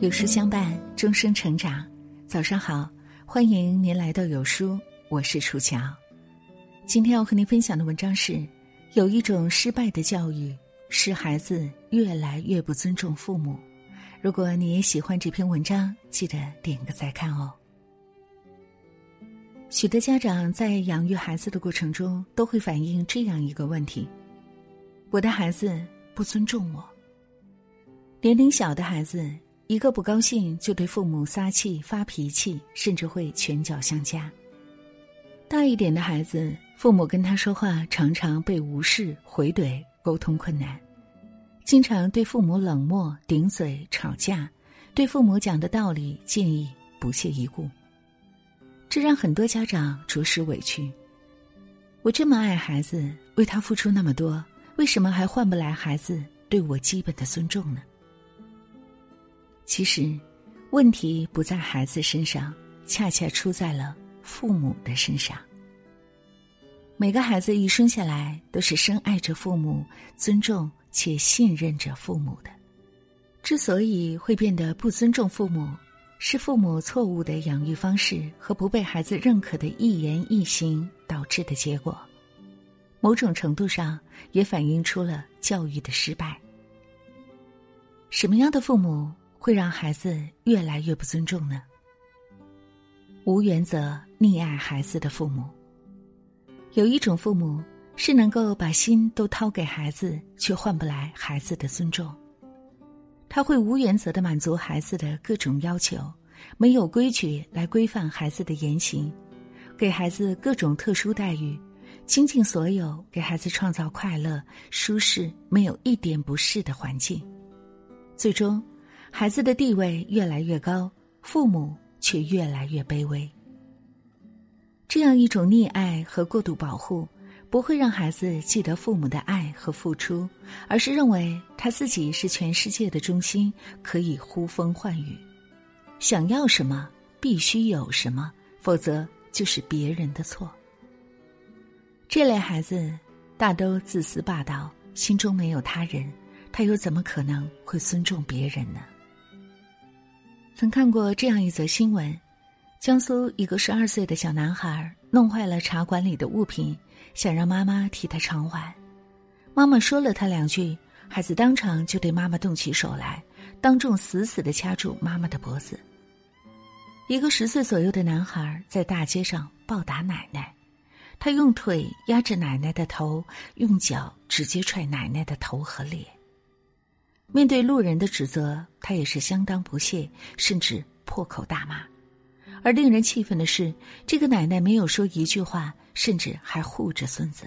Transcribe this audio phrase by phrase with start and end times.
[0.00, 1.86] 有书相伴，终生成长。
[2.26, 2.88] 早上好，
[3.26, 4.80] 欢迎您来到有书，
[5.10, 5.78] 我是楚乔。
[6.86, 8.42] 今天要和您分享的文章是：
[8.94, 10.56] 有一种失败的教育，
[10.88, 13.58] 使孩子越来越不尊重父母。
[14.22, 17.52] 如果你也喜欢这篇文章，记得点个再看哦。
[19.68, 24.08] 许多家长在养育孩子的过程中，都会反映这样一个问题：
[25.10, 25.78] 我的孩子
[26.14, 26.82] 不尊重我。
[28.22, 29.30] 年龄小的孩子，
[29.70, 34.28] 一个不高兴就对父母撒气、发脾气，甚至会拳脚相加；
[35.46, 40.76] 大一点的孩子，父母跟他说话常常被无视、回怼，沟通困难，
[41.64, 44.50] 经常对父母冷漠、顶嘴、吵架，
[44.92, 47.70] 对父母讲的道理、建议不屑一顾，
[48.88, 50.90] 这让很多家长着实委屈。
[52.02, 54.44] 我这么爱孩子，为他付出那么多，
[54.78, 57.82] 为什么还换不来孩子对我基本的尊重呢？
[59.70, 60.18] 其实，
[60.72, 62.52] 问题不在孩子身上，
[62.86, 65.38] 恰恰出在了父母的身上。
[66.96, 72.50] 每个孩子一生下来都是深爱着父母、尊重且信任着父母的。
[73.44, 75.72] 之所以会变得不尊重父母，
[76.18, 81.96] 是父母错误的养育方式和不被孩子认可的一言一行导致的结果。
[82.98, 83.96] 某种程度上，
[84.32, 86.36] 也反映出了教育的失败。
[88.10, 89.08] 什么样的父母？
[89.42, 91.62] 会让孩子越来越不尊重呢？
[93.24, 95.48] 无原则溺爱孩子的父母，
[96.74, 97.58] 有一种父母
[97.96, 102.14] 是能够把心都掏给孩子，却换不来孩子的尊重。
[103.30, 105.96] 他会无原则的满足孩子的各种要求，
[106.58, 109.10] 没有规矩来规范孩子的言行，
[109.74, 111.58] 给孩子各种特殊待遇，
[112.04, 117.26] 倾尽所有给孩子创造快乐、舒适、没有一点不适的环境，
[118.18, 118.62] 最终。
[119.10, 120.90] 孩子的地位越来越高，
[121.22, 123.30] 父母却越来越卑微。
[124.88, 127.06] 这样一种溺爱和过度保护，
[127.48, 130.28] 不会让孩子记得父母的爱和付出，
[130.68, 135.16] 而是认为他自己是全世界的中心，可以呼风唤雨，
[135.98, 136.88] 想要什么
[137.20, 140.50] 必须有什么，否则就是别人的错。
[142.08, 142.92] 这类孩子
[143.36, 146.12] 大都自私霸道，心中没有他人，
[146.50, 148.80] 他又怎么可能会尊重别人呢？
[150.54, 152.14] 曾看过这样一则新闻：
[152.80, 156.76] 江苏一个十二岁的小男孩弄坏了茶馆里的物品，
[157.14, 158.74] 想让妈妈替他偿还。
[159.54, 160.76] 妈妈说了他两句，
[161.08, 163.22] 孩子当场就对妈妈动起手来，
[163.60, 165.80] 当众死死的掐住妈妈的脖子。
[167.08, 170.54] 一个十岁左右的男孩在大街上暴打奶奶，
[171.18, 173.24] 他用腿压着奶奶的头，
[173.54, 176.04] 用脚直接踹奶奶的头和脸。
[177.32, 181.82] 面对路人的指责，他也是相当不屑，甚至破口大骂。
[182.62, 183.72] 而令人气愤的是，
[184.06, 187.46] 这个奶奶没有说一句话，甚至还护着孙子。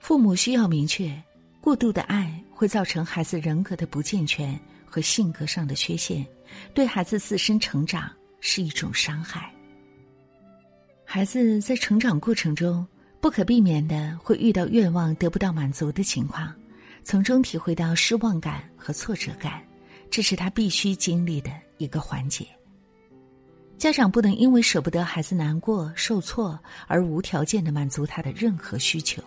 [0.00, 1.22] 父母需要明确，
[1.60, 6.26] 过度的爱会造成孩子人格的不健全和性格上的缺陷，
[6.74, 8.10] 对孩子自身成长
[8.40, 9.50] 是一种伤害。
[11.06, 12.86] 孩子在成长过程中，
[13.20, 16.52] 不可避免的会遇到愿望得不到满足的情况。
[17.04, 19.62] 从中体会到失望感和挫折感，
[20.10, 22.46] 这是他必须经历的一个环节。
[23.76, 29.22] 家长不能因为舍不得孩子难过、受挫而无条件的满足他的任何需求。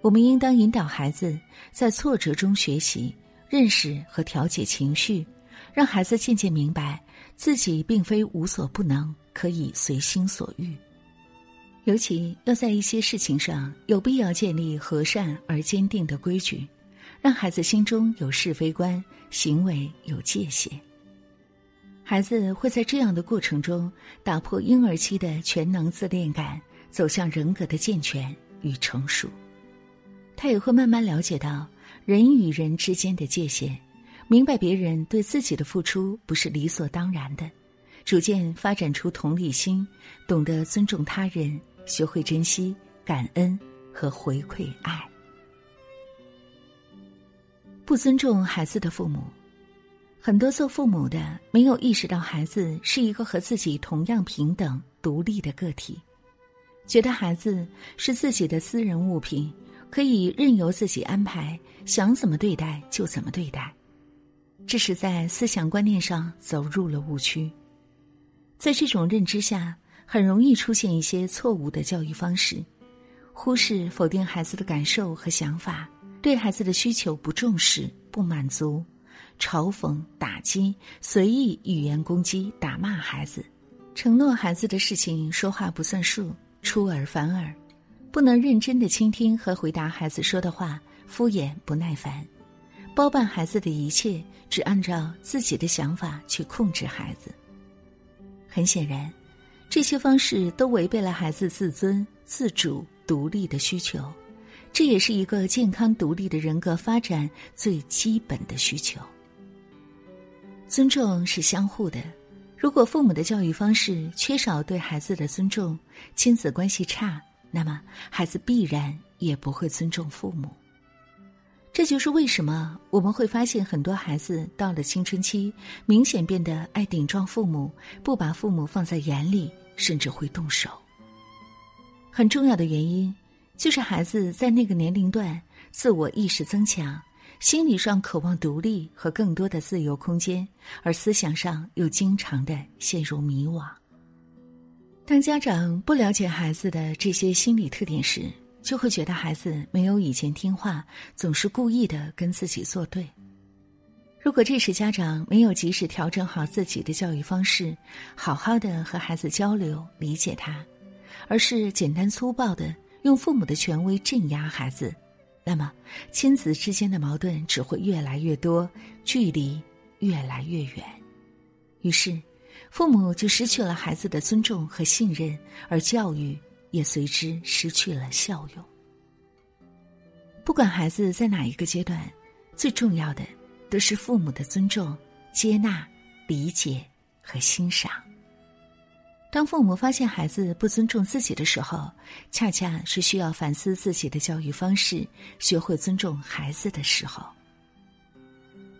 [0.00, 1.38] 我们应当引导孩子
[1.70, 3.14] 在挫折中学习、
[3.48, 5.24] 认识和调节情绪，
[5.72, 7.00] 让孩子渐渐明白
[7.36, 10.76] 自己并非无所不能，可以随心所欲。
[11.84, 16.66] 尤其要在一些事情上，有必要建立和善而坚定的规矩，
[17.20, 20.72] 让孩子心中有是非观，行为有界限。
[22.02, 23.90] 孩子会在这样的过程中
[24.22, 29.28] 打破婴儿期的全能自恋感，走向人格的健全与成熟。
[30.36, 31.66] 他也会慢慢了解到
[32.06, 33.76] 人与人之间的界限，
[34.26, 37.50] 明白别人对自己的付出不是理所当然的，
[38.04, 39.86] 逐渐发展出同理心，
[40.26, 41.60] 懂得尊重他人。
[41.86, 43.58] 学会珍惜、感恩
[43.92, 45.02] 和回馈爱。
[47.84, 49.22] 不尊重孩子的父母，
[50.20, 56.00] 很多做父母的没有意识到孩子是一个和自己同样平等、独立的个体，
[56.86, 57.66] 觉得孩子
[57.98, 59.52] 是自己的私人物品，
[59.90, 63.70] 可以任由自己安排，想怎么对待就怎么对待。
[64.66, 67.50] 这是在思想观念上走入了误区，
[68.56, 69.76] 在这种认知下。
[70.06, 72.62] 很容易出现一些错误的教育方式，
[73.32, 75.88] 忽视、否定孩子的感受和想法，
[76.22, 78.84] 对孩子的需求不重视、不满足，
[79.38, 83.44] 嘲讽、打击、随意语言攻击、打骂孩子，
[83.94, 87.52] 承诺孩子的事情说话不算数，出尔反尔，
[88.12, 92.24] 不能认真的倾听和回答孩子说的话，敷衍不耐烦，
[92.94, 97.34] 包办孩子的一切，只按照自己的想法去控制孩子。
[98.48, 99.12] 很显然，
[99.68, 104.12] 这些方式都违背了孩子自尊、自主、独立的需求。
[104.72, 109.00] 这也是一个健康独立的人格发展最基本的需求。
[110.66, 112.02] 尊重是相互的，
[112.56, 115.78] 如果父母的教育方式缺少对孩子的尊重，
[116.16, 117.80] 亲子关系差，那么
[118.10, 120.48] 孩子必然也不会尊重父母。
[121.74, 125.52] 这就是为什么我们会发现很多孩子到了青春期，
[125.84, 127.70] 明显变得爱顶撞父母，
[128.02, 130.70] 不把父母放在眼里，甚至会动手。
[132.10, 133.14] 很重要的原因。
[133.56, 135.40] 就是孩子在那个年龄段
[135.70, 137.00] 自我意识增强，
[137.38, 140.46] 心理上渴望独立和更多的自由空间，
[140.82, 143.64] 而思想上又经常的陷入迷惘。
[145.06, 148.22] 当家长不了解孩子的这些心理特点时，
[148.64, 150.84] 就会觉得孩子没有以前听话，
[151.14, 153.06] 总是故意的跟自己作对。
[154.18, 157.76] 如果这时家长没有及时调整好自己的教育方式，
[158.16, 160.64] 好好的和孩子交流理解他，
[161.28, 162.74] 而是简单粗暴的。
[163.02, 164.94] 用父母的权威镇压孩子，
[165.44, 165.70] 那么
[166.10, 168.66] 亲子之间的矛盾只会越来越多，
[169.04, 169.60] 距离
[169.98, 170.82] 越来越远。
[171.82, 172.18] 于是，
[172.70, 175.38] 父母就失去了孩子的尊重和信任，
[175.68, 176.34] 而教育
[176.74, 178.64] 也随之失去了效用。
[180.44, 182.12] 不管孩子在哪一个阶段，
[182.56, 183.22] 最重要的
[183.70, 184.96] 都是父母的尊重、
[185.32, 185.86] 接纳、
[186.26, 186.84] 理解
[187.22, 187.92] 和欣赏。
[189.30, 191.88] 当父母发现孩子不尊重自己的时候，
[192.32, 195.06] 恰恰是需要反思自己的教育方式，
[195.38, 197.24] 学会尊重孩子的时候。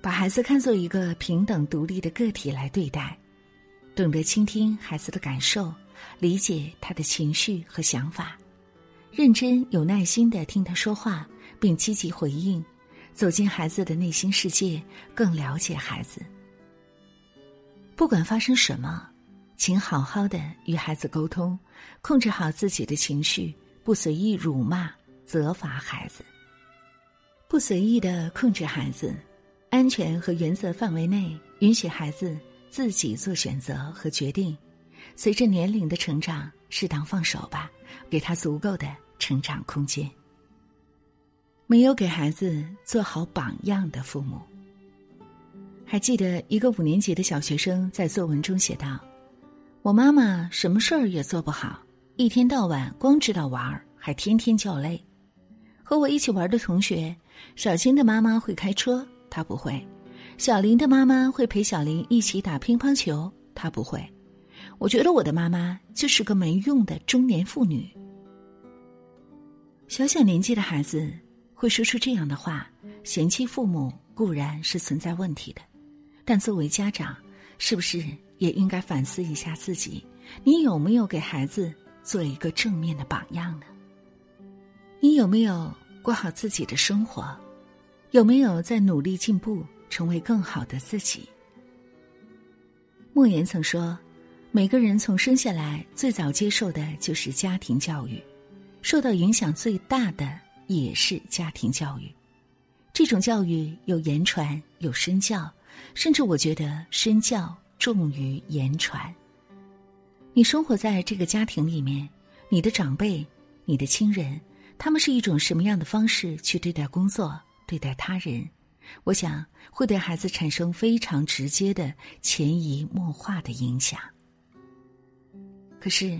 [0.03, 3.17] 把孩子看作一个平等独立的个体来对待，
[3.95, 5.73] 懂得倾听孩子的感受，
[6.19, 8.39] 理解他的情绪和想法，
[9.11, 11.29] 认真有耐心的听他说话，
[11.61, 12.65] 并积极回应，
[13.13, 14.83] 走进孩子的内心世界，
[15.15, 16.21] 更了解孩子。
[17.97, 19.11] 不管发生什么。
[19.57, 21.57] 请好好的与孩子沟通，
[22.03, 23.55] 控制好自己的情绪，
[23.85, 24.91] 不随意辱骂、
[25.25, 26.25] 责罚孩子，
[27.49, 29.15] 不随意的控制孩子，
[29.71, 32.37] 安全和原则范围内允许孩子
[32.69, 34.55] 自己做选择和决定。
[35.17, 37.71] 随着年龄的成长，适当放手吧，
[38.11, 38.87] 给他足够的
[39.19, 40.11] 成长空间。
[41.67, 44.39] 没有给孩子做好榜样的父母，
[45.87, 49.01] 还记得一个五年级的小学生在作文中写道。
[49.81, 51.79] 我妈妈什么事儿也做不好，
[52.17, 55.03] 一天到晚光知道玩儿，还天天叫累。
[55.83, 57.15] 和我一起玩的同学，
[57.57, 59.75] 小青的妈妈会开车，她不会；
[60.39, 64.03] 小林的妈妈会陪小林一起打乒乓球，她不会。
[64.79, 67.89] 我觉得我的妈妈就是个没用的中年妇女。
[69.89, 71.13] 小小年纪的孩子
[71.55, 72.69] 会说出这样的话，
[73.03, 75.63] 嫌弃父母固然是存在问题的，
[76.25, 77.17] 但作为家长，
[77.59, 78.05] 是不是？
[78.39, 80.05] 也应该反思一下自己，
[80.43, 81.73] 你有没有给孩子
[82.03, 83.67] 做一个正面的榜样呢？
[85.01, 87.25] 你有没有过好自己的生活？
[88.11, 91.29] 有没有在努力进步，成为更好的自己？
[93.13, 93.97] 莫言曾说
[94.57, 98.23] ：“每个人从生下来最早接受的就是家庭教育，
[98.83, 100.33] 受到影响最大的
[100.69, 102.09] 也是家庭教育。
[102.93, 105.53] 这种教育有言传，有身教，
[105.93, 109.13] 甚至我觉得身教。”重于言传。
[110.33, 112.09] 你生活在这个家庭里面，
[112.49, 113.27] 你的长辈、
[113.65, 114.41] 你的亲人，
[114.79, 118.49] 他们是一种什么样的方式去对待工作、对待他人？
[119.03, 121.93] 我想会对孩子产生非常直接的、
[122.23, 123.99] 潜移默化的影响。
[125.85, 126.19] 可是，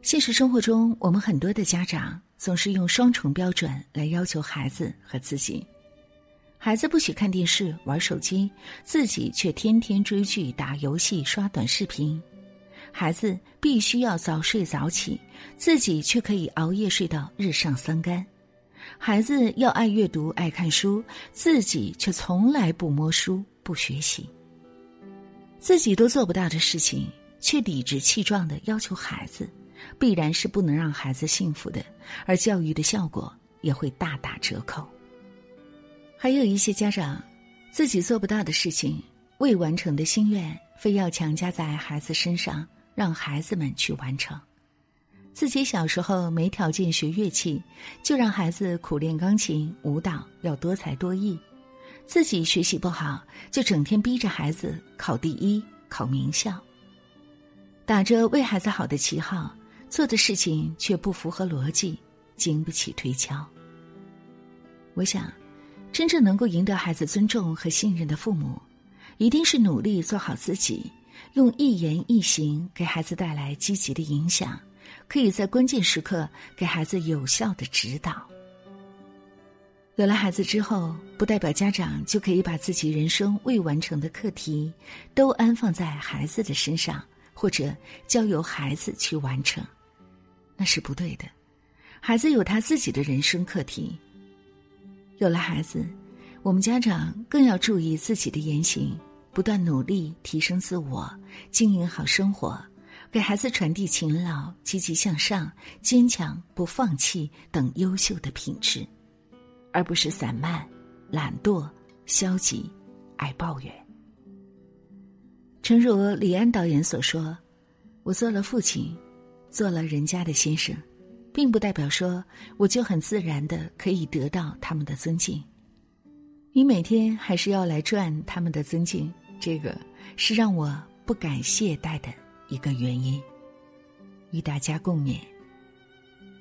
[0.00, 5.66] 现实生活中，我们很多的家长总是用双重标准来要求孩子和自己。
[6.56, 8.48] 孩子不许看电视、玩手机，
[8.84, 12.22] 自己却天天追剧、打游戏、刷短视频。
[12.92, 15.20] 孩子必须要早睡早起，
[15.56, 18.24] 自己却可以熬夜睡到日上三竿。
[18.98, 24.30] 孩子要爱阅读、爱看书，自己却从来不摸书、不学习。
[25.58, 27.10] 自己都做不到的事情，
[27.42, 29.46] 却理直气壮的要求孩子，
[29.98, 31.84] 必然是不能让孩子幸福的，
[32.24, 33.30] 而教育的效果
[33.60, 34.88] 也会大打折扣。
[36.16, 37.22] 还有一些家长，
[37.70, 39.02] 自己做不到的事情、
[39.38, 44.40] 未完成的心愿，非要强加在孩子身上，让孩子们去完成。
[45.32, 47.60] 自己小时候没条件学乐器，
[48.04, 51.36] 就让孩子苦练钢琴、舞蹈，要多才多艺。
[52.06, 53.20] 自己学习不好，
[53.50, 56.62] 就整天逼着孩子考第一、考名校，
[57.92, 59.54] 打着为孩子好的旗号，
[59.90, 61.98] 做的事情却不符合逻辑，
[62.36, 63.46] 经不起推敲。
[64.94, 65.30] 我想，
[65.92, 68.58] 真正能够赢得孩子尊重和信任的父母，
[69.18, 70.90] 一定是努力做好自己，
[71.34, 74.58] 用一言一行给孩子带来积极的影响，
[75.06, 78.26] 可以在关键时刻给孩子有效的指导。
[79.96, 84.72] 有了孩子之后，不代表家长就可以把自己人生未完成的课题
[85.14, 87.04] 都安放在孩子的身上，
[87.42, 87.74] 或者
[88.06, 89.66] 交由孩子去完成，
[90.56, 91.24] 那是不对的。
[92.00, 93.98] 孩子有他自己的人生课题。
[95.18, 95.84] 有了孩子，
[96.44, 98.96] 我们家长更要注意自己的言行，
[99.32, 101.12] 不断努力提升自我，
[101.50, 102.56] 经营好生活，
[103.10, 108.86] 给孩子传递勤劳、积极向上、坚强不放弃等优秀的品质。
[109.72, 110.64] 而不是散漫、
[111.10, 111.68] 懒惰、
[112.06, 112.70] 消极、
[113.16, 113.81] 爱抱怨。
[115.62, 117.38] 诚如李安导演所说
[118.02, 118.96] ：“我做了父亲，
[119.48, 120.76] 做了人家的先生，
[121.32, 122.22] 并不代表说
[122.56, 125.40] 我就很自然的可以得到他们的尊敬。
[126.52, 129.78] 你每天还是要来赚他们的尊敬，这个
[130.16, 130.76] 是让我
[131.06, 132.08] 不敢懈怠的
[132.48, 133.22] 一个原因。
[134.32, 135.18] 与大家共勉。